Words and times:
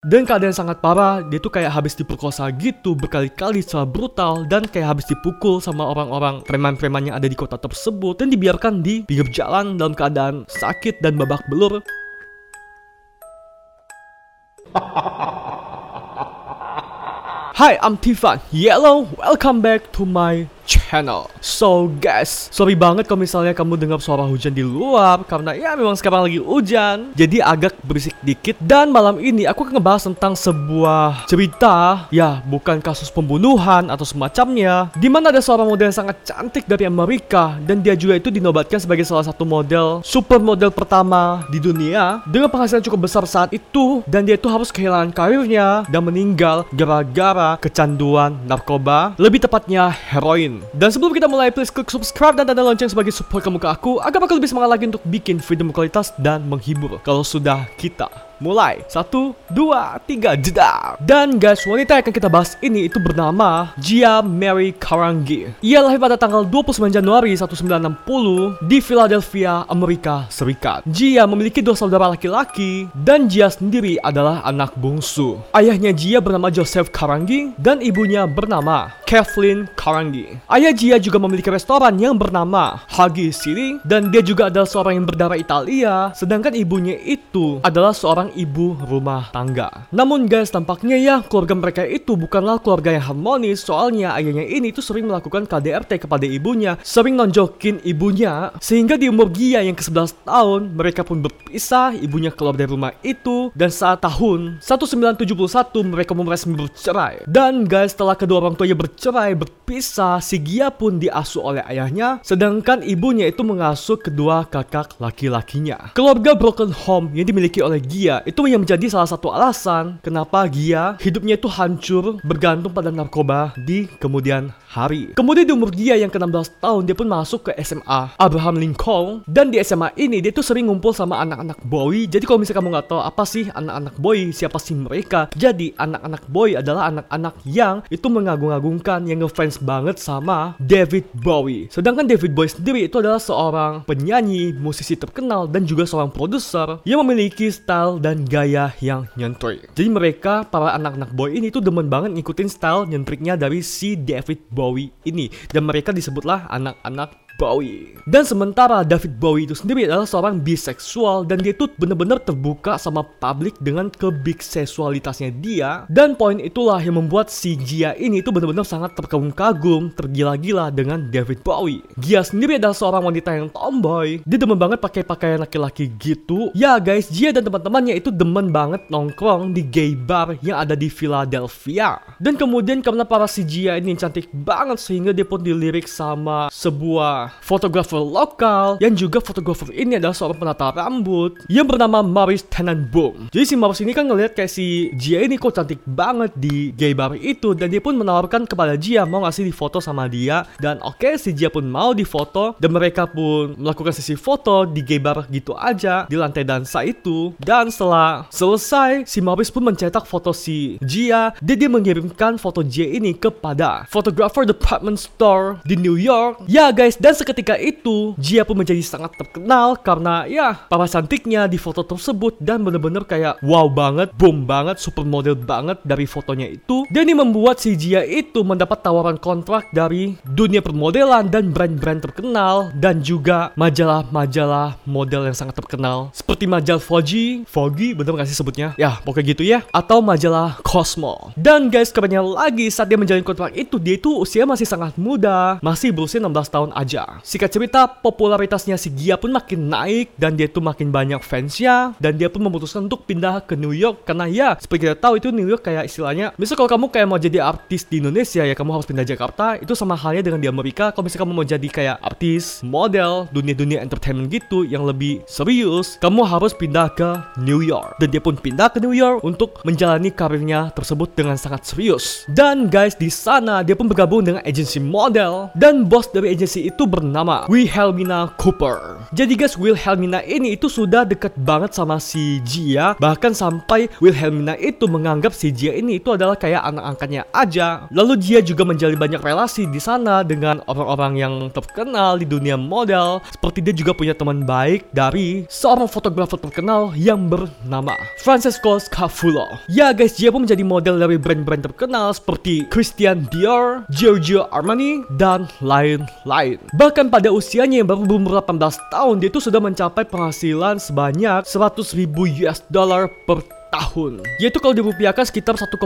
Dan 0.00 0.24
keadaan 0.24 0.56
sangat 0.56 0.80
parah, 0.80 1.20
dia 1.20 1.36
tuh 1.36 1.52
kayak 1.52 1.76
habis 1.76 1.92
diperkosa 1.92 2.48
gitu 2.56 2.96
berkali-kali 2.96 3.60
secara 3.60 3.84
brutal 3.84 4.48
dan 4.48 4.64
kayak 4.64 4.96
habis 4.96 5.04
dipukul 5.04 5.60
sama 5.60 5.92
orang-orang 5.92 6.40
preman-preman 6.40 7.12
yang 7.12 7.20
ada 7.20 7.28
di 7.28 7.36
kota 7.36 7.60
tersebut 7.60 8.16
dan 8.16 8.32
dibiarkan 8.32 8.80
di 8.80 9.04
pinggir 9.04 9.28
jalan 9.28 9.76
dalam 9.76 9.92
keadaan 9.92 10.48
sakit 10.48 11.04
dan 11.04 11.20
babak 11.20 11.44
belur. 11.52 11.84
Hi, 17.60 17.76
I'm 17.84 18.00
Tiffan 18.00 18.40
Yellow. 18.56 19.04
Welcome 19.20 19.60
back 19.60 19.92
to 20.00 20.08
my 20.08 20.48
channel. 20.70 21.26
So 21.42 21.90
guys, 21.98 22.46
sorry 22.54 22.78
banget 22.78 23.10
kalau 23.10 23.26
misalnya 23.26 23.50
kamu 23.50 23.74
dengar 23.74 23.98
suara 23.98 24.22
hujan 24.22 24.54
di 24.54 24.62
luar 24.62 25.26
karena 25.26 25.58
ya 25.58 25.74
memang 25.74 25.98
sekarang 25.98 26.30
lagi 26.30 26.38
hujan. 26.38 27.10
Jadi 27.18 27.42
agak 27.42 27.74
berisik 27.82 28.14
dikit 28.22 28.54
dan 28.62 28.94
malam 28.94 29.18
ini 29.18 29.50
aku 29.50 29.66
akan 29.66 29.74
ngebahas 29.74 30.06
tentang 30.06 30.38
sebuah 30.38 31.26
cerita 31.26 32.06
ya 32.14 32.38
bukan 32.46 32.78
kasus 32.78 33.10
pembunuhan 33.10 33.90
atau 33.90 34.06
semacamnya 34.06 34.92
di 34.94 35.10
mana 35.10 35.34
ada 35.34 35.42
seorang 35.42 35.66
model 35.66 35.90
yang 35.90 35.98
sangat 35.98 36.22
cantik 36.22 36.68
dari 36.68 36.86
Amerika 36.86 37.58
dan 37.64 37.82
dia 37.82 37.98
juga 37.98 38.20
itu 38.20 38.28
dinobatkan 38.30 38.78
sebagai 38.78 39.02
salah 39.02 39.26
satu 39.26 39.42
model 39.42 40.04
super 40.04 40.38
model 40.38 40.70
pertama 40.70 41.42
di 41.48 41.58
dunia 41.58 42.22
dengan 42.28 42.52
penghasilan 42.52 42.84
cukup 42.84 43.10
besar 43.10 43.24
saat 43.26 43.50
itu 43.50 44.04
dan 44.06 44.22
dia 44.22 44.36
itu 44.36 44.46
harus 44.46 44.68
kehilangan 44.70 45.10
karirnya 45.10 45.88
dan 45.88 46.02
meninggal 46.04 46.68
gara-gara 46.70 47.56
kecanduan 47.58 48.36
narkoba 48.44 49.16
lebih 49.16 49.42
tepatnya 49.42 49.88
heroin 49.90 50.59
dan 50.76 50.88
sebelum 50.94 51.12
kita 51.12 51.26
mulai, 51.26 51.50
please 51.50 51.72
klik 51.72 51.90
subscribe 51.90 52.38
dan 52.38 52.46
tanda 52.46 52.62
lonceng 52.62 52.88
sebagai 52.88 53.10
support 53.10 53.42
kamu 53.42 53.58
ke 53.58 53.68
aku 53.68 53.98
agar 54.00 54.22
aku 54.22 54.38
lebih 54.38 54.50
semangat 54.50 54.70
lagi 54.78 54.84
untuk 54.88 55.02
bikin 55.08 55.42
video 55.42 55.66
berkualitas 55.68 56.14
dan 56.20 56.46
menghibur. 56.46 57.02
Kalau 57.02 57.26
sudah 57.26 57.66
kita 57.74 58.29
mulai. 58.40 58.82
Satu, 58.88 59.36
dua, 59.52 60.00
tiga, 60.08 60.34
jeda. 60.34 60.96
Dan 60.98 61.36
guys, 61.36 61.62
wanita 61.68 62.00
yang 62.00 62.02
akan 62.08 62.14
kita 62.16 62.28
bahas 62.32 62.56
ini 62.64 62.88
itu 62.88 62.98
bernama 62.98 63.70
Gia 63.78 64.24
Mary 64.24 64.74
Karangi. 64.74 65.52
Ia 65.62 65.84
lahir 65.84 66.00
pada 66.00 66.16
tanggal 66.16 66.42
29 66.48 66.90
Januari 66.90 67.36
1960 67.36 68.58
di 68.66 68.80
Philadelphia, 68.80 69.68
Amerika 69.68 70.26
Serikat. 70.32 70.82
Gia 70.88 71.28
memiliki 71.28 71.60
dua 71.60 71.76
saudara 71.76 72.10
laki-laki 72.10 72.88
dan 72.96 73.28
Gia 73.28 73.52
sendiri 73.52 74.00
adalah 74.00 74.42
anak 74.42 74.74
bungsu. 74.74 75.38
Ayahnya 75.52 75.92
Gia 75.94 76.18
bernama 76.18 76.48
Joseph 76.48 76.90
Karangi 76.90 77.52
dan 77.60 77.84
ibunya 77.84 78.24
bernama 78.24 78.90
Kathleen 79.04 79.66
Karangi. 79.74 80.38
Ayah 80.46 80.70
Gia 80.70 80.96
juga 81.02 81.18
memiliki 81.18 81.50
restoran 81.50 81.98
yang 81.98 82.14
bernama 82.14 82.78
Hagi 82.86 83.34
City 83.34 83.82
dan 83.82 84.14
dia 84.14 84.22
juga 84.22 84.46
adalah 84.46 84.70
seorang 84.70 85.02
yang 85.02 85.06
berdarah 85.10 85.34
Italia, 85.34 86.14
sedangkan 86.14 86.54
ibunya 86.54 86.94
itu 87.02 87.58
adalah 87.66 87.90
seorang 87.90 88.29
ibu 88.34 88.78
rumah 88.86 89.32
tangga. 89.34 89.88
Namun 89.90 90.26
guys, 90.30 90.52
tampaknya 90.52 90.96
ya 90.96 91.16
keluarga 91.24 91.54
mereka 91.56 91.82
itu 91.86 92.14
bukanlah 92.14 92.60
keluarga 92.60 92.94
yang 92.94 93.04
harmonis 93.04 93.62
soalnya 93.64 94.14
ayahnya 94.18 94.46
ini 94.46 94.70
tuh 94.70 94.84
sering 94.84 95.06
melakukan 95.06 95.46
KDRT 95.46 96.06
kepada 96.06 96.26
ibunya, 96.26 96.78
sering 96.82 97.18
nonjokin 97.18 97.82
ibunya, 97.82 98.54
sehingga 98.62 98.94
di 98.94 99.10
umur 99.10 99.30
Gia 99.30 99.62
yang 99.62 99.78
ke-11 99.78 100.26
tahun, 100.26 100.60
mereka 100.74 101.02
pun 101.06 101.22
berpisah, 101.22 101.94
ibunya 101.96 102.30
keluar 102.34 102.54
dari 102.54 102.70
rumah 102.70 102.92
itu, 103.00 103.50
dan 103.54 103.70
saat 103.70 104.02
tahun 104.02 104.58
1971 104.62 105.26
mereka 105.86 106.12
memulai 106.14 106.38
bercerai. 106.40 107.24
Dan 107.24 107.64
guys, 107.66 107.92
setelah 107.94 108.14
kedua 108.14 108.44
orang 108.44 108.54
tuanya 108.56 108.76
bercerai, 108.76 109.34
berpisah, 109.34 110.18
si 110.22 110.36
Gia 110.40 110.70
pun 110.70 110.98
diasuh 110.98 111.42
oleh 111.42 111.62
ayahnya, 111.68 112.20
sedangkan 112.22 112.84
ibunya 112.84 113.28
itu 113.28 113.42
mengasuh 113.46 113.96
kedua 114.00 114.46
kakak 114.48 114.98
laki-lakinya. 114.98 115.92
Keluarga 115.96 116.34
broken 116.36 116.72
home 116.72 117.12
yang 117.14 117.26
dimiliki 117.28 117.60
oleh 117.60 117.80
Gia 117.80 118.19
itu 118.26 118.46
yang 118.48 118.62
menjadi 118.64 118.86
salah 118.90 119.08
satu 119.08 119.32
alasan 119.32 120.00
kenapa 120.02 120.48
Gia 120.50 120.96
hidupnya 120.98 121.38
itu 121.38 121.46
hancur 121.46 122.18
bergantung 122.26 122.74
pada 122.74 122.90
narkoba 122.90 123.54
di 123.54 123.86
kemudian 124.00 124.50
hari. 124.70 125.10
Kemudian 125.18 125.46
di 125.46 125.52
umur 125.54 125.70
dia 125.74 125.98
yang 125.98 126.10
ke-16 126.10 126.62
tahun 126.62 126.82
dia 126.86 126.94
pun 126.94 127.10
masuk 127.10 127.50
ke 127.50 127.52
SMA 127.62 128.14
Abraham 128.18 128.56
Lincoln 128.58 129.26
dan 129.26 129.50
di 129.50 129.58
SMA 129.62 129.90
ini 129.98 130.22
dia 130.22 130.30
tuh 130.30 130.46
sering 130.46 130.70
ngumpul 130.70 130.94
sama 130.94 131.18
anak-anak 131.22 131.62
boy. 131.66 132.06
Jadi 132.06 132.24
kalau 132.26 132.42
misalnya 132.42 132.58
kamu 132.62 132.68
nggak 132.74 132.86
tahu 132.90 133.00
apa 133.02 133.24
sih 133.26 133.44
anak-anak 133.50 133.94
boy, 133.98 134.18
siapa 134.30 134.58
sih 134.62 134.74
mereka? 134.74 135.30
Jadi 135.34 135.74
anak-anak 135.74 136.22
boy 136.30 136.54
adalah 136.58 136.90
anak-anak 136.90 137.34
yang 137.46 137.82
itu 137.90 138.06
mengagung-agungkan 138.10 139.06
yang 139.06 139.22
ngefans 139.22 139.62
banget 139.62 140.02
sama 140.02 140.58
David 140.58 141.06
Bowie. 141.14 141.70
Sedangkan 141.70 142.06
David 142.06 142.34
Bowie 142.34 142.50
sendiri 142.50 142.80
itu 142.86 142.98
adalah 142.98 143.22
seorang 143.22 143.86
penyanyi, 143.86 144.54
musisi 144.54 144.98
terkenal 144.98 145.46
dan 145.46 145.62
juga 145.66 145.86
seorang 145.86 146.10
produser 146.10 146.82
yang 146.82 147.06
memiliki 147.06 147.46
style 147.50 148.02
dan 148.02 148.09
dan 148.10 148.26
gaya 148.26 148.74
yang 148.82 149.06
nyentrik. 149.14 149.70
Jadi 149.78 149.86
mereka 149.86 150.42
para 150.42 150.74
anak-anak 150.74 151.14
boy 151.14 151.30
ini 151.30 151.54
tuh 151.54 151.62
demen 151.62 151.86
banget 151.86 152.10
ngikutin 152.18 152.50
style 152.50 152.90
nyentriknya 152.90 153.38
dari 153.38 153.62
si 153.62 153.94
David 153.94 154.50
Bowie 154.50 154.90
ini 155.06 155.30
dan 155.54 155.62
mereka 155.62 155.94
disebutlah 155.94 156.50
anak-anak 156.50 157.19
Bowie. 157.40 157.96
Dan 158.04 158.28
sementara 158.28 158.84
David 158.84 159.16
Bowie 159.16 159.48
itu 159.48 159.56
sendiri 159.56 159.88
adalah 159.88 160.04
seorang 160.04 160.44
biseksual 160.44 161.24
dan 161.24 161.40
dia 161.40 161.56
tuh 161.56 161.72
bener-bener 161.80 162.20
terbuka 162.20 162.76
sama 162.76 163.00
publik 163.00 163.56
dengan 163.64 163.88
kebikseksualitasnya 163.88 165.32
dia. 165.40 165.88
Dan 165.88 166.18
poin 166.20 166.36
itulah 166.36 166.76
yang 166.84 167.00
membuat 167.00 167.32
si 167.32 167.56
Gia 167.56 167.96
ini 167.96 168.20
tuh 168.20 168.36
bener-bener 168.36 168.66
sangat 168.66 168.92
terkagum-kagum, 168.98 169.96
tergila-gila 169.96 170.68
dengan 170.68 171.08
David 171.08 171.40
Bowie. 171.40 171.80
Gia 171.96 172.20
sendiri 172.20 172.60
adalah 172.60 172.76
seorang 172.76 173.08
wanita 173.08 173.30
yang 173.32 173.48
tomboy. 173.48 174.20
Dia 174.28 174.38
demen 174.42 174.60
banget 174.60 174.82
pakai 174.82 175.00
pakaian 175.06 175.40
laki-laki 175.40 175.88
gitu. 175.96 176.52
Ya 176.52 176.76
guys, 176.76 177.08
Gia 177.08 177.32
dan 177.32 177.46
teman-temannya 177.46 177.96
itu 177.96 178.12
demen 178.12 178.52
banget 178.52 178.84
nongkrong 178.92 179.56
di 179.56 179.64
gay 179.64 179.96
bar 179.96 180.36
yang 180.44 180.60
ada 180.60 180.76
di 180.76 180.92
Philadelphia. 180.92 182.02
Dan 182.20 182.36
kemudian 182.36 182.84
karena 182.84 183.06
para 183.06 183.24
si 183.30 183.46
Gia 183.46 183.78
ini 183.78 183.96
cantik 183.96 184.28
banget 184.34 184.82
sehingga 184.82 185.14
dia 185.14 185.24
pun 185.24 185.40
dilirik 185.40 185.86
sama 185.86 186.50
sebuah 186.50 187.29
fotografer 187.38 188.02
lokal 188.02 188.82
yang 188.82 188.94
juga 188.98 189.22
fotografer 189.22 189.70
ini 189.74 189.96
adalah 190.02 190.14
seorang 190.14 190.38
penata 190.38 190.74
rambut 190.74 191.38
yang 191.46 191.66
bernama 191.66 192.02
Maurice 192.02 192.46
Tenenbaum. 192.46 193.30
Jadi 193.30 193.44
si 193.46 193.54
Maurice 193.54 193.82
ini 193.86 193.94
kan 193.94 194.06
ngeliat 194.06 194.34
kayak 194.34 194.50
si 194.50 194.90
Jia 194.98 195.22
ini 195.22 195.38
kok 195.38 195.54
cantik 195.54 195.80
banget 195.86 196.34
di 196.34 196.74
gay 196.74 196.92
bar 196.96 197.14
itu 197.14 197.54
dan 197.54 197.70
dia 197.70 197.78
pun 197.78 197.94
menawarkan 197.94 198.46
kepada 198.48 198.74
Jia 198.74 199.06
mau 199.06 199.22
ngasih 199.22 199.46
di 199.46 199.54
foto 199.54 199.78
sama 199.78 200.10
dia 200.10 200.46
dan 200.58 200.82
oke 200.82 200.98
okay, 200.98 201.14
si 201.20 201.30
Jia 201.30 201.52
pun 201.52 201.66
mau 201.66 201.94
di 201.94 202.02
foto 202.02 202.58
dan 202.58 202.70
mereka 202.74 203.06
pun 203.06 203.54
melakukan 203.54 203.94
sesi 203.94 204.16
foto 204.18 204.66
di 204.66 204.80
gay 204.82 204.98
bar 204.98 205.28
gitu 205.28 205.52
aja 205.54 206.08
di 206.08 206.16
lantai 206.16 206.42
dansa 206.42 206.82
itu 206.82 207.36
dan 207.38 207.68
setelah 207.68 208.26
selesai 208.32 209.04
si 209.06 209.20
Maurice 209.20 209.52
pun 209.52 209.66
mencetak 209.66 210.08
foto 210.08 210.32
si 210.32 210.80
Jia 210.80 211.36
dan 211.38 211.56
dia 211.60 211.70
mengirimkan 211.70 212.40
foto 212.40 212.64
Jia 212.64 212.88
ini 212.96 213.12
kepada 213.12 213.84
fotografer 213.86 214.48
department 214.48 214.96
store 214.96 215.60
di 215.68 215.76
New 215.76 216.00
York 216.00 216.42
ya 216.48 216.72
guys 216.72 216.96
dan 216.96 217.12
seketika 217.20 217.60
itu, 217.60 218.16
Jia 218.16 218.48
pun 218.48 218.56
menjadi 218.56 218.80
sangat 218.80 219.12
terkenal 219.20 219.76
karena 219.76 220.24
ya 220.24 220.56
para 220.72 220.88
cantiknya 220.88 221.44
di 221.44 221.60
foto 221.60 221.84
tersebut 221.84 222.40
dan 222.40 222.64
bener-bener 222.64 223.04
kayak 223.04 223.44
wow 223.44 223.68
banget, 223.68 224.08
boom 224.16 224.48
banget, 224.48 224.80
super 224.80 225.04
model 225.04 225.36
banget 225.36 225.76
dari 225.84 226.08
fotonya 226.08 226.48
itu. 226.48 226.88
Dan 226.88 227.12
ini 227.12 227.14
membuat 227.20 227.60
si 227.60 227.76
Jia 227.76 228.00
itu 228.08 228.40
mendapat 228.40 228.80
tawaran 228.80 229.20
kontrak 229.20 229.68
dari 229.76 230.16
dunia 230.24 230.64
permodelan 230.64 231.28
dan 231.28 231.52
brand-brand 231.52 232.00
terkenal 232.00 232.72
dan 232.72 233.04
juga 233.04 233.52
majalah-majalah 233.60 234.80
model 234.88 235.28
yang 235.28 235.36
sangat 235.36 235.60
terkenal 235.60 236.08
seperti 236.14 236.46
majalah 236.46 236.80
Vogue, 236.80 237.44
Vogue 237.50 237.92
bener 237.92 238.12
gak 238.16 238.28
sih 238.30 238.38
sebutnya? 238.38 238.72
Ya 238.78 239.02
pokoknya 239.02 239.26
gitu 239.34 239.42
ya. 239.42 239.66
Atau 239.74 239.98
majalah 240.00 240.62
Cosmo. 240.62 241.34
Dan 241.34 241.68
guys 241.68 241.90
kerennya 241.90 242.22
lagi 242.22 242.70
saat 242.70 242.86
dia 242.86 242.96
menjalin 242.96 243.26
kontrak 243.26 243.50
itu 243.52 243.76
dia 243.82 243.98
itu 243.98 244.14
usia 244.14 244.46
masih 244.46 244.64
sangat 244.64 244.94
muda, 244.94 245.58
masih 245.58 245.90
berusia 245.90 246.22
16 246.22 246.54
tahun 246.54 246.70
aja. 246.78 247.09
Singkat 247.20 247.50
cerita, 247.50 247.80
popularitasnya 247.90 248.78
si 248.78 248.94
Gia 248.94 249.18
pun 249.18 249.34
makin 249.34 249.66
naik 249.66 250.14
dan 250.14 250.38
dia 250.38 250.46
tuh 250.46 250.62
makin 250.62 250.94
banyak 250.94 251.20
fansnya 251.20 251.94
dan 251.98 252.16
dia 252.16 252.30
pun 252.30 252.46
memutuskan 252.46 252.86
untuk 252.86 253.04
pindah 253.04 253.42
ke 253.44 253.58
New 253.58 253.74
York 253.74 254.06
karena 254.06 254.30
ya 254.30 254.48
seperti 254.58 254.86
kita 254.86 254.96
tahu 254.98 255.18
itu 255.18 255.28
New 255.34 255.46
York 255.46 255.66
kayak 255.66 255.88
istilahnya 255.88 256.32
misal 256.36 256.54
kalau 256.58 256.70
kamu 256.70 256.86
kayak 256.92 257.06
mau 257.08 257.18
jadi 257.18 257.38
artis 257.42 257.86
di 257.86 258.02
Indonesia 258.02 258.42
ya 258.44 258.54
kamu 258.54 258.70
harus 258.76 258.86
pindah 258.86 259.06
Jakarta. 259.06 259.56
Itu 259.58 259.72
sama 259.74 259.96
halnya 259.96 260.26
dengan 260.26 260.40
di 260.42 260.48
Amerika 260.50 260.92
kalau 260.92 261.06
misalnya 261.06 261.22
kamu 261.26 261.32
mau 261.32 261.46
jadi 261.46 261.68
kayak 261.70 261.96
artis, 262.02 262.60
model, 262.60 263.26
dunia-dunia 263.32 263.80
entertainment 263.80 264.28
gitu 264.30 264.66
yang 264.66 264.84
lebih 264.84 265.22
serius 265.24 265.96
kamu 265.98 266.26
harus 266.26 266.52
pindah 266.52 266.92
ke 266.92 267.08
New 267.40 267.64
York. 267.64 267.96
Dan 268.02 268.12
dia 268.12 268.22
pun 268.22 268.36
pindah 268.36 268.68
ke 268.72 268.78
New 268.82 268.92
York 268.92 269.22
untuk 269.24 269.62
menjalani 269.64 270.10
karirnya 270.12 270.74
tersebut 270.74 271.14
dengan 271.14 271.38
sangat 271.38 271.64
serius. 271.64 272.26
Dan 272.28 272.66
guys 272.68 272.98
di 272.98 273.08
sana 273.08 273.62
dia 273.64 273.78
pun 273.78 273.86
bergabung 273.86 274.26
dengan 274.26 274.42
agensi 274.44 274.82
model 274.82 275.48
dan 275.56 275.86
bos 275.86 276.10
dari 276.10 276.34
agensi 276.34 276.66
itu 276.66 276.82
bernama 276.90 277.46
Wilhelmina 277.46 278.34
Cooper. 278.34 279.06
Jadi 279.14 279.38
guys, 279.38 279.54
Wilhelmina 279.54 280.26
ini 280.26 280.58
itu 280.58 280.66
sudah 280.66 281.06
dekat 281.06 281.38
banget 281.38 281.72
sama 281.72 282.02
si 282.02 282.42
Jia, 282.42 282.98
bahkan 282.98 283.30
sampai 283.30 283.86
Wilhelmina 284.02 284.58
itu 284.58 284.90
menganggap 284.90 285.30
si 285.30 285.54
Jia 285.54 285.78
ini 285.78 286.02
itu 286.02 286.10
adalah 286.10 286.34
kayak 286.34 286.66
anak 286.66 286.84
angkatnya 286.94 287.22
aja. 287.30 287.86
Lalu 287.94 288.18
Jia 288.18 288.40
juga 288.42 288.66
menjalin 288.66 288.98
banyak 288.98 289.22
relasi 289.22 289.70
di 289.70 289.78
sana 289.78 290.26
dengan 290.26 290.60
orang-orang 290.66 291.12
yang 291.16 291.34
terkenal 291.54 292.18
di 292.18 292.26
dunia 292.26 292.58
model. 292.58 293.22
Seperti 293.30 293.62
dia 293.62 293.74
juga 293.74 293.94
punya 293.94 294.12
teman 294.18 294.42
baik 294.42 294.90
dari 294.90 295.46
seorang 295.46 295.86
fotografer 295.86 296.36
terkenal 296.40 296.90
yang 296.98 297.30
bernama 297.30 297.94
Francesco 298.18 298.80
Scafulo. 298.82 299.46
Ya 299.70 299.94
guys, 299.94 300.18
Jia 300.18 300.34
pun 300.34 300.42
menjadi 300.42 300.64
model 300.66 300.96
dari 300.98 301.16
brand-brand 301.20 301.62
terkenal 301.70 302.10
seperti 302.16 302.66
Christian 302.72 303.28
Dior, 303.30 303.86
Giorgio 303.92 304.50
Armani, 304.50 305.04
dan 305.14 305.46
lain-lain. 305.60 306.58
Bahkan 306.80 307.12
pada 307.12 307.28
usianya 307.28 307.84
yang 307.84 307.92
baru 307.92 308.08
berumur 308.08 308.40
18 308.40 308.56
tahun, 308.88 309.20
dia 309.20 309.28
itu 309.28 309.36
sudah 309.36 309.60
mencapai 309.60 310.00
penghasilan 310.08 310.80
sebanyak 310.80 311.44
100 311.44 311.76
ribu 311.92 312.24
US 312.40 312.64
dollar 312.72 313.04
per 313.28 313.44
tahun. 313.70 314.20
Yaitu 314.42 314.58
kalau 314.58 314.74
dirupiahkan 314.74 315.24
sekitar 315.24 315.54
1,5 315.54 315.78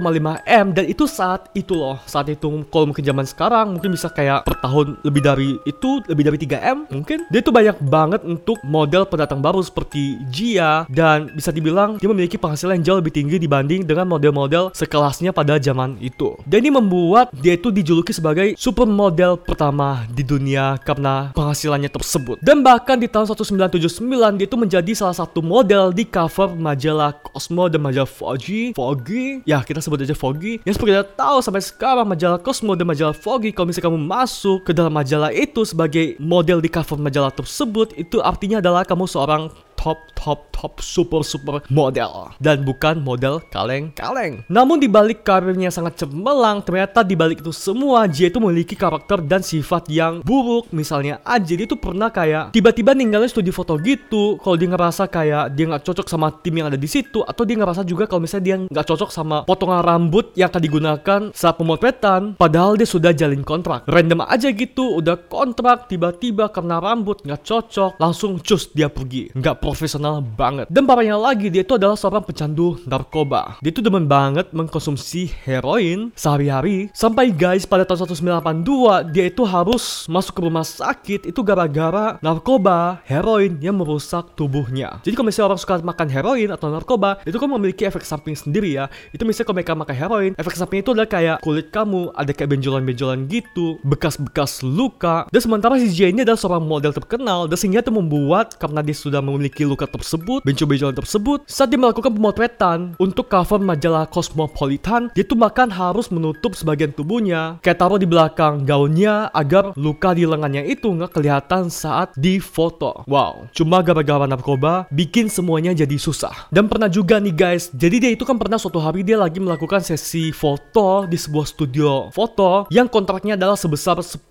M 0.48 0.66
Dan 0.72 0.84
itu 0.88 1.04
saat 1.04 1.52
itu 1.52 1.76
loh. 1.76 2.00
Saat 2.08 2.32
itu 2.32 2.64
kalau 2.72 2.90
mungkin 2.90 3.04
zaman 3.04 3.28
sekarang 3.28 3.76
Mungkin 3.76 3.92
bisa 3.92 4.08
kayak 4.10 4.48
per 4.48 4.58
tahun 4.58 4.98
lebih 5.04 5.22
dari 5.22 5.50
itu 5.69 6.00
Lebih 6.08 6.25
dari 6.32 6.38
3 6.40 6.72
M 6.75 6.78
mungkin. 6.88 7.28
Dia 7.28 7.44
itu 7.44 7.52
banyak 7.52 7.76
banget 7.84 8.25
untuk 8.25 8.58
model 8.64 9.04
pendatang 9.06 9.44
baru 9.44 9.60
seperti 9.60 10.19
Jia 10.32 10.88
Dan 10.88 11.31
bisa 11.36 11.52
dibilang 11.52 12.00
dia 12.00 12.08
memiliki 12.08 12.40
penghasilan 12.40 12.81
jauh 12.81 12.98
lebih 12.98 13.12
tinggi 13.12 13.36
Dibanding 13.36 13.84
dengan 13.84 14.08
model-model 14.08 14.72
sekelasnya 14.72 15.37
pada 15.37 15.60
zaman 15.60 16.00
itu. 16.00 16.34
Dan 16.48 16.64
ini 16.64 16.80
membuat 16.80 17.28
dia 17.37 17.54
itu 17.54 17.69
dijuluki 17.69 18.16
sebagai 18.16 18.56
supermodel 18.56 19.37
pertama 19.37 20.08
di 20.08 20.25
dunia 20.25 20.80
Karena 20.80 21.37
penghasilannya 21.37 21.92
tersebut. 21.92 22.40
Dan 22.40 22.64
bahkan 22.64 22.96
di 22.96 23.10
tahun 23.10 23.28
1979 23.28 24.40
Dia 24.40 24.46
itu 24.48 24.56
menjadi 24.56 24.92
salah 24.96 25.16
satu 25.16 25.44
model 25.44 25.92
di 25.92 26.08
cover 26.08 26.56
majalah 26.56 27.12
Cosmo 27.20 27.74
dan 27.75 27.82
majalah 27.82 28.06
Foggy 28.06 28.71
Foggy 28.79 29.43
ya 29.43 29.67
kita 29.67 29.82
sebut 29.82 30.06
aja 30.06 30.15
Foggy 30.15 30.62
yang 30.62 30.75
seperti 30.79 30.94
kita 30.94 31.06
tahu 31.19 31.43
sampai 31.43 31.59
sekarang 31.59 32.06
majalah 32.06 32.38
Cosmo 32.38 32.79
dan 32.79 32.87
majalah 32.87 33.11
Foggy 33.11 33.50
kalau 33.50 33.67
misalnya 33.67 33.91
kamu 33.91 34.00
masuk 34.06 34.59
ke 34.62 34.71
dalam 34.71 34.94
majalah 34.94 35.35
itu 35.35 35.67
sebagai 35.67 36.15
model 36.23 36.62
di 36.62 36.71
cover 36.71 36.94
majalah 37.03 37.35
tersebut 37.35 37.99
itu 37.99 38.23
artinya 38.23 38.62
adalah 38.62 38.87
kamu 38.87 39.11
seorang 39.11 39.50
top 39.84 40.00
top 40.16 40.48
top 40.56 40.81
super 40.81 41.20
super 41.20 41.60
model 41.69 42.32
dan 42.40 42.64
bukan 42.64 43.04
model 43.04 43.44
kaleng-kaleng. 43.52 44.40
Namun 44.48 44.81
di 44.81 44.88
balik 44.88 45.20
karirnya 45.20 45.69
sangat 45.69 46.00
cemerlang, 46.00 46.64
ternyata 46.64 47.04
di 47.04 47.12
balik 47.12 47.44
itu 47.44 47.52
semua 47.52 48.08
dia 48.08 48.32
itu 48.32 48.40
memiliki 48.40 48.72
karakter 48.72 49.20
dan 49.20 49.44
sifat 49.44 49.92
yang 49.92 50.25
buruk. 50.25 50.72
Misalnya 50.72 51.20
aja 51.20 51.52
dia 51.52 51.69
itu 51.69 51.76
pernah 51.76 52.08
kayak 52.08 52.56
tiba-tiba 52.56 52.96
ninggalin 52.96 53.28
studi 53.28 53.52
foto 53.52 53.76
gitu 53.76 54.40
kalau 54.40 54.56
dia 54.56 54.72
ngerasa 54.72 55.04
kayak 55.04 55.52
dia 55.52 55.69
nggak 55.69 55.84
cocok 55.84 56.08
sama 56.08 56.32
tim 56.40 56.56
yang 56.56 56.72
ada 56.72 56.80
di 56.80 56.88
situ 56.88 57.20
atau 57.20 57.44
dia 57.44 57.60
ngerasa 57.60 57.84
juga 57.84 58.08
kalau 58.08 58.25
misalnya 58.25 58.44
dia 58.48 58.56
nggak 58.64 58.87
cocok 58.88 59.10
sama 59.12 59.44
potongan 59.44 59.84
rambut 59.84 60.32
yang 60.32 60.48
akan 60.48 60.62
digunakan 60.64 61.20
saat 61.37 61.60
pemotretan 61.60 62.32
padahal 62.40 62.80
dia 62.80 62.88
sudah 62.88 63.12
jalin 63.12 63.44
kontrak. 63.44 63.84
Random 63.84 64.25
aja 64.25 64.48
gitu, 64.48 64.96
udah 65.04 65.20
kontrak 65.28 65.92
tiba-tiba 65.92 66.48
karena 66.48 66.80
rambut 66.80 67.20
nggak 67.20 67.44
cocok 67.44 68.00
langsung 68.00 68.40
cus 68.40 68.72
dia 68.72 68.88
pergi. 68.88 69.28
Nggak 69.37 69.60
profesional 69.75 70.23
banget. 70.23 70.71
Dan 70.71 70.87
parahnya 70.87 71.19
lagi, 71.19 71.50
dia 71.50 71.67
itu 71.67 71.75
adalah 71.75 71.99
seorang 71.99 72.23
pecandu 72.23 72.79
narkoba. 72.87 73.59
Dia 73.59 73.75
itu 73.75 73.82
demen 73.82 74.06
banget 74.06 74.55
mengkonsumsi 74.55 75.35
heroin 75.44 76.15
sehari-hari. 76.15 76.88
Sampai 76.94 77.35
guys, 77.35 77.67
pada 77.67 77.82
tahun 77.82 78.15
1982, 78.15 79.11
dia 79.11 79.26
itu 79.26 79.43
harus 79.43 80.06
masuk 80.06 80.38
ke 80.38 80.43
rumah 80.47 80.62
sakit 80.62 81.26
itu 81.26 81.41
gara-gara 81.43 82.17
narkoba, 82.23 83.03
heroin 83.05 83.59
yang 83.59 83.75
merusak 83.75 84.32
tubuhnya. 84.38 85.03
Jadi 85.03 85.15
kalau 85.19 85.26
misalnya 85.26 85.49
orang 85.50 85.61
suka 85.61 85.75
makan 85.82 86.09
heroin 86.09 86.50
atau 86.55 86.71
narkoba, 86.71 87.19
itu 87.26 87.37
kan 87.37 87.50
memiliki 87.50 87.82
efek 87.85 88.06
samping 88.06 88.38
sendiri 88.38 88.79
ya. 88.79 88.87
Itu 89.11 89.26
misalnya 89.26 89.50
kalau 89.50 89.59
mereka 89.59 89.73
makan 89.75 89.97
heroin, 89.99 90.32
efek 90.38 90.55
samping 90.55 90.81
itu 90.87 90.94
adalah 90.94 91.11
kayak 91.11 91.37
kulit 91.43 91.75
kamu 91.75 92.15
ada 92.15 92.31
kayak 92.31 92.50
benjolan-benjolan 92.55 93.26
gitu, 93.26 93.82
bekas-bekas 93.82 94.62
luka. 94.62 95.26
Dan 95.35 95.41
sementara 95.43 95.75
si 95.82 95.91
Jay 95.91 96.15
ini 96.15 96.23
adalah 96.23 96.38
seorang 96.38 96.62
model 96.62 96.94
terkenal, 96.94 97.50
dan 97.50 97.56
sehingga 97.59 97.82
itu 97.82 97.91
membuat 97.91 98.55
karena 98.61 98.81
dia 98.85 98.94
sudah 98.94 99.19
memiliki 99.25 99.63
luka 99.66 99.88
tersebut, 99.88 100.44
benjolan-benjolan 100.44 100.96
tersebut, 100.96 101.38
saat 101.49 101.72
dia 101.72 101.81
melakukan 101.81 102.12
pemotretan 102.12 102.78
untuk 103.00 103.26
cover 103.32 103.58
majalah 103.61 104.05
Cosmopolitan, 104.06 105.08
dia 105.16 105.25
tuh 105.25 105.38
bahkan 105.40 105.72
harus 105.72 106.12
menutup 106.12 106.52
sebagian 106.52 106.93
tubuhnya, 106.93 107.58
kayak 107.64 107.81
taruh 107.81 107.99
di 107.99 108.06
belakang 108.06 108.62
gaunnya 108.69 109.32
agar 109.32 109.72
luka 109.75 110.12
di 110.12 110.28
lengannya 110.28 110.69
itu 110.69 110.93
nggak 110.93 111.16
kelihatan 111.16 111.72
saat 111.72 112.12
difoto. 112.14 113.02
Wow, 113.08 113.49
cuma 113.56 113.81
gara-gara 113.81 114.28
narkoba 114.28 114.87
bikin 114.93 115.32
semuanya 115.32 115.72
jadi 115.72 115.96
susah. 115.96 116.52
Dan 116.52 116.69
pernah 116.69 116.87
juga 116.93 117.16
nih 117.19 117.34
guys, 117.34 117.72
jadi 117.72 117.96
dia 117.99 118.11
itu 118.12 118.22
kan 118.28 118.37
pernah 118.37 118.61
suatu 118.61 118.78
hari 118.78 119.00
dia 119.00 119.16
lagi 119.16 119.40
melakukan 119.40 119.81
sesi 119.81 120.31
foto 120.31 121.08
di 121.08 121.16
sebuah 121.16 121.46
studio 121.49 122.12
foto 122.12 122.66
yang 122.69 122.87
kontraknya 122.90 123.38
adalah 123.38 123.56
sebesar 123.56 123.99
10.000 123.99 124.28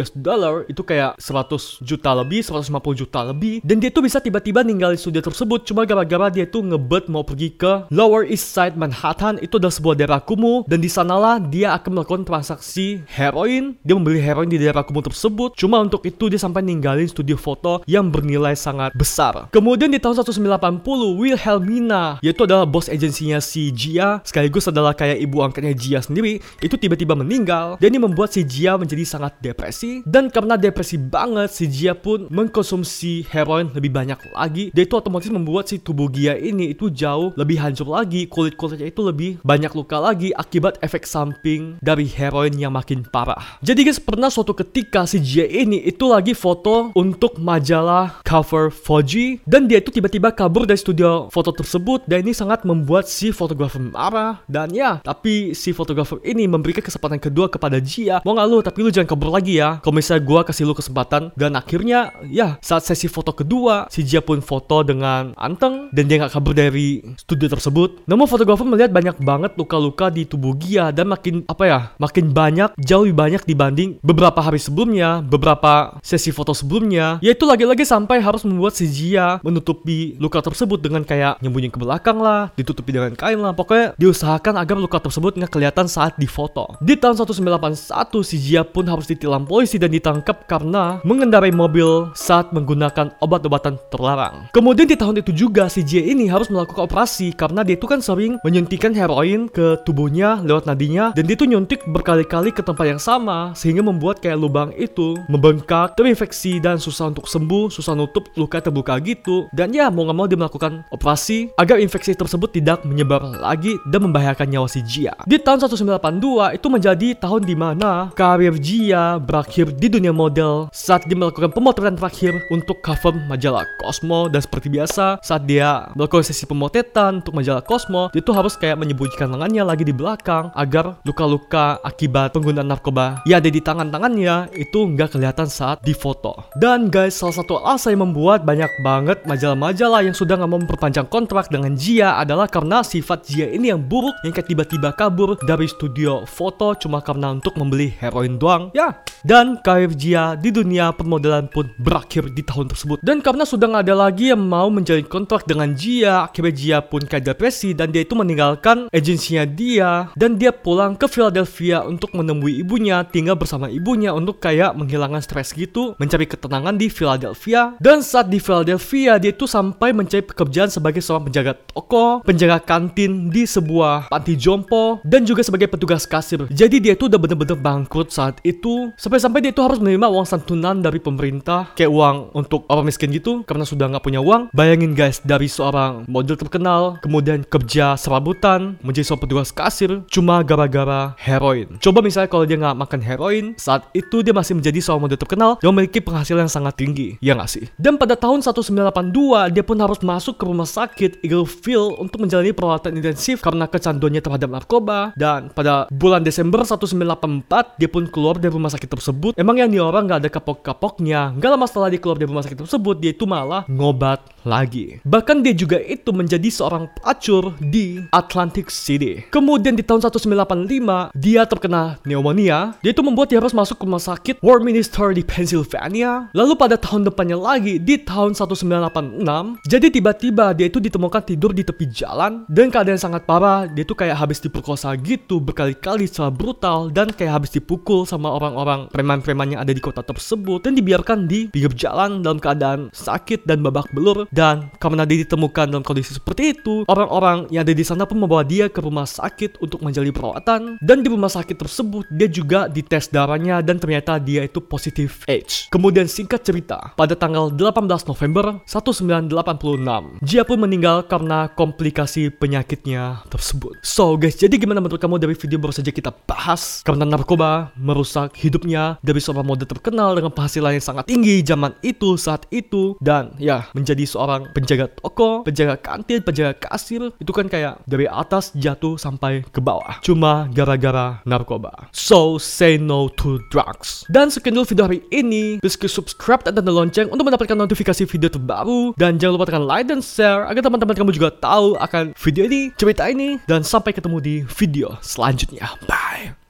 US 0.00 0.10
dollar, 0.14 0.64
itu 0.66 0.82
kayak 0.82 1.18
100 1.20 1.82
juta 1.84 2.10
lebih, 2.16 2.40
150 2.42 3.02
juta 3.04 3.20
lebih, 3.28 3.60
dan 3.62 3.76
dia 3.78 3.90
tuh 3.92 4.02
bisa 4.02 4.18
tiba-tiba 4.22 4.61
ninggalin 4.62 4.98
studio 4.98 5.22
tersebut 5.22 5.66
cuma 5.66 5.82
gara-gara 5.84 6.30
dia 6.30 6.46
tuh 6.46 6.62
ngebet 6.62 7.10
mau 7.10 7.26
pergi 7.26 7.52
ke 7.52 7.86
Lower 7.90 8.26
East 8.26 8.54
Side 8.54 8.78
Manhattan. 8.78 9.38
Itu 9.42 9.58
adalah 9.60 9.74
sebuah 9.74 9.94
daerah 9.98 10.20
kumuh 10.22 10.64
dan 10.66 10.82
di 10.82 10.90
sanalah 10.90 11.38
dia 11.38 11.76
akan 11.76 12.00
melakukan 12.00 12.24
transaksi 12.26 13.04
heroin. 13.06 13.76
Dia 13.84 13.94
membeli 13.94 14.22
heroin 14.22 14.48
di 14.48 14.58
daerah 14.58 14.82
kumuh 14.82 15.04
tersebut. 15.04 15.54
Cuma 15.54 15.82
untuk 15.82 16.02
itu 16.08 16.32
dia 16.32 16.40
sampai 16.40 16.62
ninggalin 16.62 17.06
studio 17.06 17.34
foto 17.38 17.82
yang 17.86 18.08
bernilai 18.08 18.54
sangat 18.58 18.94
besar. 18.94 19.50
Kemudian 19.54 19.90
di 19.90 19.98
tahun 20.02 20.22
1980 20.22 20.82
Wilhelmina 21.18 22.18
yaitu 22.22 22.46
adalah 22.46 22.66
bos 22.66 22.86
agensinya 22.86 23.38
si 23.42 23.70
Jia 23.74 24.22
sekaligus 24.22 24.68
adalah 24.70 24.94
kayak 24.94 25.18
ibu 25.22 25.42
angkatnya 25.42 25.74
Jia 25.74 26.00
sendiri 26.02 26.42
itu 26.62 26.74
tiba-tiba 26.78 27.14
meninggal. 27.14 27.76
Dan 27.78 27.94
ini 27.94 28.00
membuat 28.02 28.34
si 28.34 28.46
Jia 28.46 28.78
menjadi 28.78 29.02
sangat 29.06 29.38
depresi. 29.42 30.02
Dan 30.06 30.30
karena 30.30 30.54
depresi 30.54 30.98
banget 30.98 31.50
si 31.50 31.66
Jia 31.68 31.94
pun 31.94 32.26
mengkonsumsi 32.30 33.30
heroin 33.30 33.70
lebih 33.72 33.94
banyak 33.94 34.18
lagi 34.34 34.41
dia 34.48 34.82
itu 34.86 34.94
otomatis 34.96 35.28
membuat 35.28 35.68
si 35.68 35.78
tubuh 35.78 36.08
Gia 36.12 36.38
ini 36.38 36.70
itu 36.70 36.86
jauh 36.92 37.34
lebih 37.34 37.58
hancur 37.58 37.88
lagi 37.88 38.30
kulit-kulitnya 38.30 38.88
itu 38.88 39.00
lebih 39.02 39.30
banyak 39.42 39.72
luka 39.74 39.98
lagi 39.98 40.30
akibat 40.32 40.78
efek 40.80 41.02
samping 41.04 41.76
dari 41.82 42.06
heroin 42.06 42.54
yang 42.54 42.72
makin 42.72 43.02
parah. 43.02 43.58
Jadi 43.60 43.84
guys 43.84 43.98
pernah 43.98 44.30
suatu 44.30 44.54
ketika 44.54 45.04
si 45.04 45.18
Gia 45.18 45.44
ini 45.44 45.82
itu 45.82 46.06
lagi 46.08 46.32
foto 46.32 46.94
untuk 46.94 47.42
majalah 47.42 48.22
cover 48.22 48.70
Fuji 48.72 49.42
dan 49.44 49.66
dia 49.66 49.82
itu 49.82 49.90
tiba-tiba 49.90 50.30
kabur 50.32 50.64
dari 50.64 50.78
studio 50.78 51.28
foto 51.28 51.50
tersebut 51.50 52.06
dan 52.06 52.22
ini 52.22 52.32
sangat 52.32 52.62
membuat 52.62 53.10
si 53.10 53.34
fotografer 53.34 53.82
marah. 53.82 54.40
Dan 54.46 54.72
ya 54.72 55.02
tapi 55.02 55.52
si 55.52 55.74
fotografer 55.74 56.22
ini 56.22 56.46
memberikan 56.46 56.84
kesempatan 56.84 57.18
kedua 57.18 57.50
kepada 57.50 57.82
Jia 57.82 58.22
mau 58.22 58.38
nggak 58.38 58.48
lu 58.48 58.58
tapi 58.62 58.78
lu 58.86 58.90
jangan 58.94 59.10
kabur 59.10 59.34
lagi 59.34 59.58
ya. 59.58 59.82
Kalau 59.82 59.94
misalnya 59.96 60.22
gua 60.24 60.40
kasih 60.46 60.64
lu 60.68 60.74
kesempatan 60.76 61.34
dan 61.34 61.58
akhirnya 61.58 62.14
ya 62.30 62.56
saat 62.62 62.86
sesi 62.86 63.10
foto 63.10 63.34
kedua 63.34 63.90
si 63.90 64.06
Jia 64.06 64.22
pun 64.22 64.31
foto 64.40 64.80
dengan 64.80 65.36
anteng 65.36 65.92
dan 65.92 66.08
dia 66.08 66.24
nggak 66.24 66.32
kabur 66.32 66.56
dari 66.56 67.04
studio 67.20 67.52
tersebut. 67.52 68.08
Namun 68.08 68.24
fotografer 68.24 68.64
melihat 68.64 68.88
banyak 68.88 69.20
banget 69.20 69.52
luka-luka 69.60 70.08
di 70.08 70.24
tubuh 70.24 70.56
Gia 70.62 70.94
dan 70.94 71.10
makin 71.10 71.42
apa 71.44 71.64
ya, 71.66 71.80
makin 71.98 72.30
banyak, 72.30 72.72
jauh 72.78 73.12
lebih 73.12 73.18
banyak 73.18 73.42
dibanding 73.44 74.00
beberapa 74.00 74.40
hari 74.40 74.56
sebelumnya, 74.56 75.20
beberapa 75.20 76.00
sesi 76.00 76.32
foto 76.32 76.56
sebelumnya. 76.56 77.20
Yaitu 77.20 77.44
lagi-lagi 77.44 77.84
sampai 77.84 78.24
harus 78.24 78.40
membuat 78.48 78.72
si 78.72 78.88
Gia 78.88 79.36
menutupi 79.44 80.16
luka 80.16 80.40
tersebut 80.40 80.80
dengan 80.80 81.04
kayak 81.04 81.36
nyembunyi 81.44 81.68
ke 81.68 81.76
belakang 81.76 82.16
lah, 82.16 82.48
ditutupi 82.56 82.96
dengan 82.96 83.12
kain 83.12 83.36
lah. 83.36 83.52
Pokoknya 83.52 83.92
diusahakan 84.00 84.56
agar 84.56 84.80
luka 84.80 84.96
tersebut 84.96 85.36
nggak 85.36 85.52
kelihatan 85.52 85.84
saat 85.90 86.16
difoto. 86.16 86.72
Di 86.80 86.96
tahun 86.96 87.20
1981 87.20 88.24
si 88.24 88.36
Gia 88.40 88.64
pun 88.64 88.88
harus 88.88 89.04
ditilang 89.04 89.44
polisi 89.44 89.76
dan 89.76 89.92
ditangkap 89.92 90.48
karena 90.48 91.04
mengendarai 91.04 91.52
mobil 91.52 92.14
saat 92.16 92.48
menggunakan 92.54 93.12
obat-obatan 93.20 93.76
terlarang. 93.92 94.21
Kemudian 94.54 94.86
di 94.86 94.94
tahun 94.94 95.24
itu 95.24 95.32
juga 95.32 95.66
si 95.66 95.82
J 95.82 96.12
ini 96.12 96.28
harus 96.28 96.52
melakukan 96.52 96.86
operasi 96.86 97.34
karena 97.34 97.64
dia 97.66 97.74
itu 97.74 97.88
kan 97.88 97.98
sering 97.98 98.38
menyuntikkan 98.46 98.92
heroin 98.94 99.48
ke 99.48 99.80
tubuhnya 99.82 100.38
lewat 100.44 100.68
nadinya 100.68 101.10
dan 101.16 101.26
dia 101.26 101.34
itu 101.34 101.48
nyuntik 101.48 101.82
berkali-kali 101.88 102.52
ke 102.54 102.62
tempat 102.62 102.84
yang 102.86 103.00
sama 103.00 103.56
sehingga 103.56 103.82
membuat 103.82 104.20
kayak 104.20 104.38
lubang 104.38 104.70
itu 104.76 105.18
membengkak, 105.26 105.96
terinfeksi 105.98 106.60
dan 106.60 106.76
susah 106.76 107.10
untuk 107.10 107.26
sembuh, 107.26 107.72
susah 107.72 107.96
nutup 107.96 108.28
luka 108.36 108.60
terbuka 108.60 109.00
gitu. 109.00 109.48
Dan 109.50 109.72
ya 109.72 109.88
mau 109.88 110.04
nggak 110.04 110.16
mau 110.16 110.26
dia 110.28 110.38
melakukan 110.38 110.84
operasi 110.92 111.50
agar 111.56 111.80
infeksi 111.80 112.12
tersebut 112.12 112.52
tidak 112.52 112.84
menyebar 112.84 113.24
lagi 113.40 113.74
dan 113.88 114.04
membahayakan 114.04 114.46
nyawa 114.52 114.68
si 114.68 114.84
Jia. 114.84 115.16
Di 115.24 115.40
tahun 115.40 115.64
1982 115.64 116.58
itu 116.60 116.66
menjadi 116.68 117.08
tahun 117.16 117.42
di 117.48 117.56
mana 117.56 118.12
karir 118.12 118.54
Jia 118.60 119.16
berakhir 119.16 119.72
di 119.72 119.88
dunia 119.88 120.12
model 120.12 120.68
saat 120.70 121.08
dia 121.08 121.16
melakukan 121.16 121.50
pemotretan 121.54 121.96
terakhir 121.96 122.36
untuk 122.52 122.84
cover 122.84 123.16
majalah 123.30 123.64
Cosmo 123.80 124.11
Cosmo 124.12 124.28
dan 124.28 124.44
seperti 124.44 124.68
biasa 124.68 125.24
saat 125.24 125.48
dia 125.48 125.88
melakukan 125.96 126.20
sesi 126.20 126.44
pemotretan 126.44 127.24
untuk 127.24 127.32
majalah 127.32 127.64
Cosmo, 127.64 128.12
dia 128.12 128.20
tuh 128.20 128.36
harus 128.36 128.60
kayak 128.60 128.76
menyembunyikan 128.76 129.32
lengannya 129.32 129.64
lagi 129.64 129.88
di 129.88 129.94
belakang 129.96 130.52
agar 130.52 131.00
luka-luka 131.08 131.80
akibat 131.80 132.36
penggunaan 132.36 132.68
narkoba 132.68 133.24
yang 133.24 133.40
ada 133.40 133.48
di 133.48 133.64
tangan-tangannya 133.64 134.52
itu 134.52 134.92
nggak 134.92 135.16
kelihatan 135.16 135.48
saat 135.48 135.80
difoto. 135.80 136.44
Dan 136.60 136.92
guys, 136.92 137.16
salah 137.16 137.40
satu 137.40 137.56
alasan 137.64 137.96
yang 137.96 138.12
membuat 138.12 138.44
banyak 138.44 138.68
banget 138.84 139.24
majalah-majalah 139.24 140.04
yang 140.04 140.12
sudah 140.12 140.36
nggak 140.36 140.50
mau 140.52 140.60
memperpanjang 140.60 141.08
kontrak 141.08 141.48
dengan 141.48 141.72
Jia 141.72 142.20
adalah 142.20 142.52
karena 142.52 142.84
sifat 142.84 143.24
Jia 143.24 143.48
ini 143.48 143.72
yang 143.72 143.80
buruk 143.80 144.12
yang 144.28 144.36
kayak 144.36 144.52
tiba-tiba 144.52 144.92
kabur 144.92 145.40
dari 145.40 145.64
studio 145.64 146.28
foto 146.28 146.76
cuma 146.76 147.00
karena 147.00 147.32
untuk 147.32 147.56
membeli 147.56 147.96
heroin 147.96 148.36
doang. 148.36 148.68
Ya, 148.76 149.00
dan 149.24 149.56
karir 149.64 149.96
Jia 149.96 150.36
di 150.36 150.52
dunia 150.52 150.92
permodelan 150.92 151.48
pun 151.48 151.72
berakhir 151.80 152.28
di 152.36 152.44
tahun 152.44 152.68
tersebut. 152.68 153.00
Dan 153.00 153.24
karena 153.24 153.48
sudah 153.48 153.72
nggak 153.72 153.84
ada 153.88 154.01
lagi 154.08 154.34
yang 154.34 154.42
mau 154.42 154.68
menjalin 154.68 155.06
kontrak 155.06 155.46
dengan 155.46 155.74
Jia, 155.74 156.26
akhirnya 156.26 156.54
Jia 156.54 156.78
pun 156.82 157.02
kayak 157.06 157.34
depresi 157.34 157.74
dan 157.74 157.90
dia 157.94 158.02
itu 158.02 158.18
meninggalkan 158.18 158.90
agensinya 158.90 159.46
dia 159.46 160.10
dan 160.18 160.36
dia 160.36 160.50
pulang 160.50 160.98
ke 160.98 161.06
Philadelphia 161.06 161.86
untuk 161.86 162.14
menemui 162.14 162.62
ibunya, 162.62 163.06
tinggal 163.06 163.38
bersama 163.38 163.70
ibunya 163.70 164.10
untuk 164.10 164.42
kayak 164.42 164.74
menghilangkan 164.74 165.22
stres 165.22 165.54
gitu, 165.54 165.94
mencari 165.98 166.26
ketenangan 166.26 166.74
di 166.74 166.90
Philadelphia. 166.90 167.78
Dan 167.78 168.02
saat 168.02 168.30
di 168.30 168.42
Philadelphia 168.42 169.18
dia 169.20 169.30
itu 169.30 169.46
sampai 169.46 169.94
mencari 169.94 170.24
pekerjaan 170.24 170.72
sebagai 170.72 171.04
seorang 171.04 171.30
penjaga 171.30 171.52
toko, 171.54 172.22
penjaga 172.26 172.58
kantin 172.62 173.30
di 173.30 173.46
sebuah 173.46 174.10
panti 174.10 174.34
jompo 174.34 174.98
dan 175.06 175.22
juga 175.22 175.46
sebagai 175.46 175.70
petugas 175.70 176.04
kasir. 176.08 176.48
Jadi 176.50 176.82
dia 176.82 176.94
itu 176.98 177.06
udah 177.06 177.20
bener-bener 177.20 177.58
bangkrut 177.58 178.10
saat 178.10 178.42
itu 178.42 178.82
Sampai-sampai 178.96 179.44
dia 179.44 179.52
itu 179.52 179.60
harus 179.60 179.76
menerima 179.76 180.08
uang 180.08 180.24
santunan 180.24 180.80
dari 180.80 180.96
pemerintah, 181.02 181.74
kayak 181.76 181.92
uang 181.92 182.16
untuk 182.32 182.64
orang 182.70 182.88
miskin 182.88 183.12
gitu, 183.12 183.44
karena 183.44 183.66
sudah 183.66 183.90
nggak 183.92 184.04
punya 184.04 184.20
uang. 184.24 184.48
Bayangin 184.56 184.96
guys, 184.96 185.20
dari 185.20 185.46
seorang 185.46 186.08
model 186.08 186.36
terkenal, 186.40 186.96
kemudian 187.04 187.44
kerja 187.44 187.94
serabutan, 188.00 188.80
menjadi 188.80 189.12
seorang 189.12 189.24
petugas 189.28 189.50
kasir, 189.52 190.02
cuma 190.08 190.40
gara-gara 190.40 191.12
heroin. 191.20 191.76
Coba 191.78 192.00
misalnya 192.00 192.32
kalau 192.32 192.48
dia 192.48 192.56
nggak 192.56 192.78
makan 192.80 193.00
heroin, 193.04 193.44
saat 193.60 193.86
itu 193.92 194.24
dia 194.24 194.32
masih 194.32 194.56
menjadi 194.56 194.80
seorang 194.80 195.04
model 195.08 195.20
terkenal 195.20 195.50
yang 195.60 195.76
memiliki 195.76 196.00
penghasilan 196.00 196.48
yang 196.48 196.52
sangat 196.52 196.74
tinggi, 196.80 197.20
ya 197.20 197.36
nggak 197.36 197.50
sih? 197.50 197.64
Dan 197.76 198.00
pada 198.00 198.16
tahun 198.16 198.40
1982, 198.40 199.52
dia 199.52 199.64
pun 199.64 199.76
harus 199.76 200.00
masuk 200.00 200.40
ke 200.40 200.44
rumah 200.48 200.66
sakit 200.66 201.20
Eaglefield 201.20 202.00
untuk 202.00 202.24
menjalani 202.24 202.56
perawatan 202.56 202.96
intensif 202.96 203.44
karena 203.44 203.68
kecanduannya 203.68 204.24
terhadap 204.24 204.48
narkoba. 204.48 205.12
Dan 205.14 205.52
pada 205.52 205.86
bulan 205.92 206.24
Desember 206.24 206.64
1984, 206.64 207.76
dia 207.76 207.88
pun 207.92 208.08
keluar 208.08 208.40
dari 208.40 208.52
rumah 208.52 208.72
sakit 208.72 208.88
tersebut 208.88 209.32
emang 209.36 209.58
yang 209.58 209.68
nih 209.68 209.82
orang 209.82 210.06
nggak 210.06 210.20
ada 210.22 210.30
kapok-kapoknya 210.30 211.34
nggak 211.34 211.50
lama 211.50 211.66
setelah 211.66 211.88
dia 211.90 212.00
keluar 212.00 212.16
dari 212.16 212.28
rumah 212.30 212.44
sakit 212.44 212.58
tersebut 212.62 212.96
dia 213.02 213.10
itu 213.10 213.24
malah 213.26 213.66
ngobat 213.82 214.32
lagi. 214.44 214.98
Bahkan 215.06 215.42
dia 215.42 215.54
juga 215.54 215.78
itu 215.78 216.10
menjadi 216.10 216.48
seorang 216.50 216.90
pelacur 216.98 217.54
di 217.62 218.02
Atlantic 218.10 218.68
City. 218.70 219.22
Kemudian 219.30 219.78
di 219.78 219.82
tahun 219.86 220.02
1985 220.02 221.14
dia 221.14 221.42
terkena 221.46 221.98
pneumonia. 222.02 222.74
Dia 222.82 222.90
itu 222.90 223.02
membuat 223.02 223.30
dia 223.30 223.38
harus 223.38 223.54
masuk 223.54 223.78
ke 223.78 223.84
rumah 223.86 224.02
sakit 224.02 224.42
War 224.42 224.58
Minister 224.62 225.14
di 225.14 225.22
Pennsylvania. 225.22 226.30
Lalu 226.34 226.54
pada 226.58 226.76
tahun 226.78 227.06
depannya 227.06 227.38
lagi 227.38 227.78
di 227.78 227.98
tahun 228.02 228.34
1986 228.34 229.62
jadi 229.66 229.86
tiba-tiba 229.88 230.52
dia 230.54 230.66
itu 230.68 230.78
ditemukan 230.82 231.22
tidur 231.22 231.54
di 231.54 231.62
tepi 231.62 231.86
jalan. 231.90 232.44
Dan 232.50 232.68
keadaan 232.68 232.98
sangat 232.98 233.24
parah 233.24 233.66
dia 233.70 233.86
itu 233.86 233.94
kayak 233.94 234.18
habis 234.18 234.42
diperkosa 234.42 234.94
gitu 234.98 235.38
berkali-kali 235.38 236.06
secara 236.10 236.34
brutal 236.34 236.90
dan 236.90 237.10
kayak 237.14 237.42
habis 237.42 237.54
dipukul 237.54 238.04
sama 238.04 238.28
orang-orang 238.34 238.90
preman-preman 238.90 239.56
yang 239.56 239.60
ada 239.62 239.70
di 239.70 239.82
kota 239.82 240.02
tersebut. 240.02 240.66
Dan 240.66 240.74
dibiarkan 240.74 241.30
di 241.30 241.48
pinggir 241.48 241.72
jalan 241.78 242.20
dalam 242.20 242.42
keadaan 242.42 242.90
sakit 242.92 243.46
dan 243.46 243.62
babak 243.72 243.88
belur 243.96 244.28
dan 244.28 244.68
karena 244.76 245.08
dia 245.08 245.24
ditemukan 245.24 245.72
dalam 245.72 245.80
kondisi 245.80 246.12
seperti 246.20 246.52
itu 246.52 246.84
orang-orang 246.84 247.48
yang 247.48 247.64
ada 247.64 247.72
di 247.72 247.80
sana 247.80 248.04
pun 248.04 248.20
membawa 248.20 248.44
dia 248.44 248.68
ke 248.68 248.84
rumah 248.84 249.08
sakit 249.08 249.56
untuk 249.64 249.80
menjalani 249.80 250.12
perawatan. 250.12 250.76
Dan 250.84 251.00
di 251.00 251.08
rumah 251.08 251.32
sakit 251.32 251.56
tersebut 251.56 252.04
dia 252.12 252.28
juga 252.28 252.68
dites 252.68 253.08
darahnya 253.08 253.64
dan 253.64 253.80
ternyata 253.80 254.20
dia 254.20 254.44
itu 254.44 254.60
positif 254.60 255.24
AIDS 255.24 255.72
kemudian 255.72 256.04
singkat 256.04 256.44
cerita 256.44 256.92
pada 256.92 257.16
tanggal 257.16 257.48
18 257.48 257.88
November 258.04 258.60
1986 258.68 260.20
dia 260.20 260.42
pun 260.44 260.58
meninggal 260.60 261.08
karena 261.08 261.48
komplikasi 261.48 262.28
penyakitnya 262.28 263.24
tersebut. 263.32 263.80
So 263.80 264.20
guys 264.20 264.36
jadi 264.36 264.60
gimana 264.60 264.82
menurut 264.82 265.00
kamu 265.00 265.16
dari 265.22 265.32
video 265.38 265.56
baru 265.62 265.72
saja 265.72 265.88
kita 265.94 266.12
bahas? 266.28 266.82
Karena 266.82 267.06
narkoba 267.08 267.70
merusak 267.78 268.34
hidupnya 268.36 268.98
dari 269.00 269.22
seorang 269.22 269.46
model 269.46 269.70
terkenal 269.70 270.18
dengan 270.18 270.34
penghasilan 270.34 270.76
yang 270.76 270.84
sangat 270.84 271.04
tinggi 271.06 271.40
zaman 271.46 271.72
itu 271.86 272.18
saat 272.18 272.44
itu. 272.50 272.98
Dan 272.98 273.32
ya 273.38 273.61
menjadi 273.72 274.04
seorang 274.04 274.50
penjaga 274.50 274.90
toko, 274.90 275.46
penjaga 275.46 275.78
kantin, 275.78 276.20
penjaga 276.22 276.58
kasir 276.58 277.14
itu 277.18 277.32
kan 277.32 277.46
kayak 277.46 277.80
dari 277.86 278.10
atas 278.10 278.50
jatuh 278.58 278.98
sampai 278.98 279.46
ke 279.50 279.60
bawah 279.62 280.02
cuma 280.02 280.50
gara-gara 280.50 281.22
narkoba. 281.24 281.88
So 281.94 282.36
say 282.36 282.76
no 282.76 283.08
to 283.22 283.38
drugs. 283.48 284.04
Dan 284.10 284.28
sekian 284.28 284.58
dulu 284.58 284.66
video 284.68 284.84
hari 284.90 285.00
ini. 285.14 285.62
Please 285.62 285.78
subscribe 285.88 286.42
dan 286.42 286.58
tanda 286.58 286.72
lonceng 286.74 287.08
untuk 287.08 287.28
mendapatkan 287.28 287.56
notifikasi 287.56 288.02
video 288.08 288.28
terbaru 288.28 288.92
dan 288.98 289.16
jangan 289.16 289.38
lupa 289.38 289.46
tekan 289.48 289.64
like 289.64 289.86
dan 289.86 290.00
share 290.02 290.44
agar 290.50 290.62
teman-teman 290.64 290.94
kamu 290.98 291.10
juga 291.14 291.30
tahu 291.32 291.78
akan 291.78 292.12
video 292.18 292.44
ini, 292.48 292.74
cerita 292.74 293.06
ini 293.08 293.38
dan 293.46 293.62
sampai 293.62 293.94
ketemu 293.94 294.18
di 294.18 294.36
video 294.46 294.98
selanjutnya. 295.00 295.78
Bye. 295.86 296.41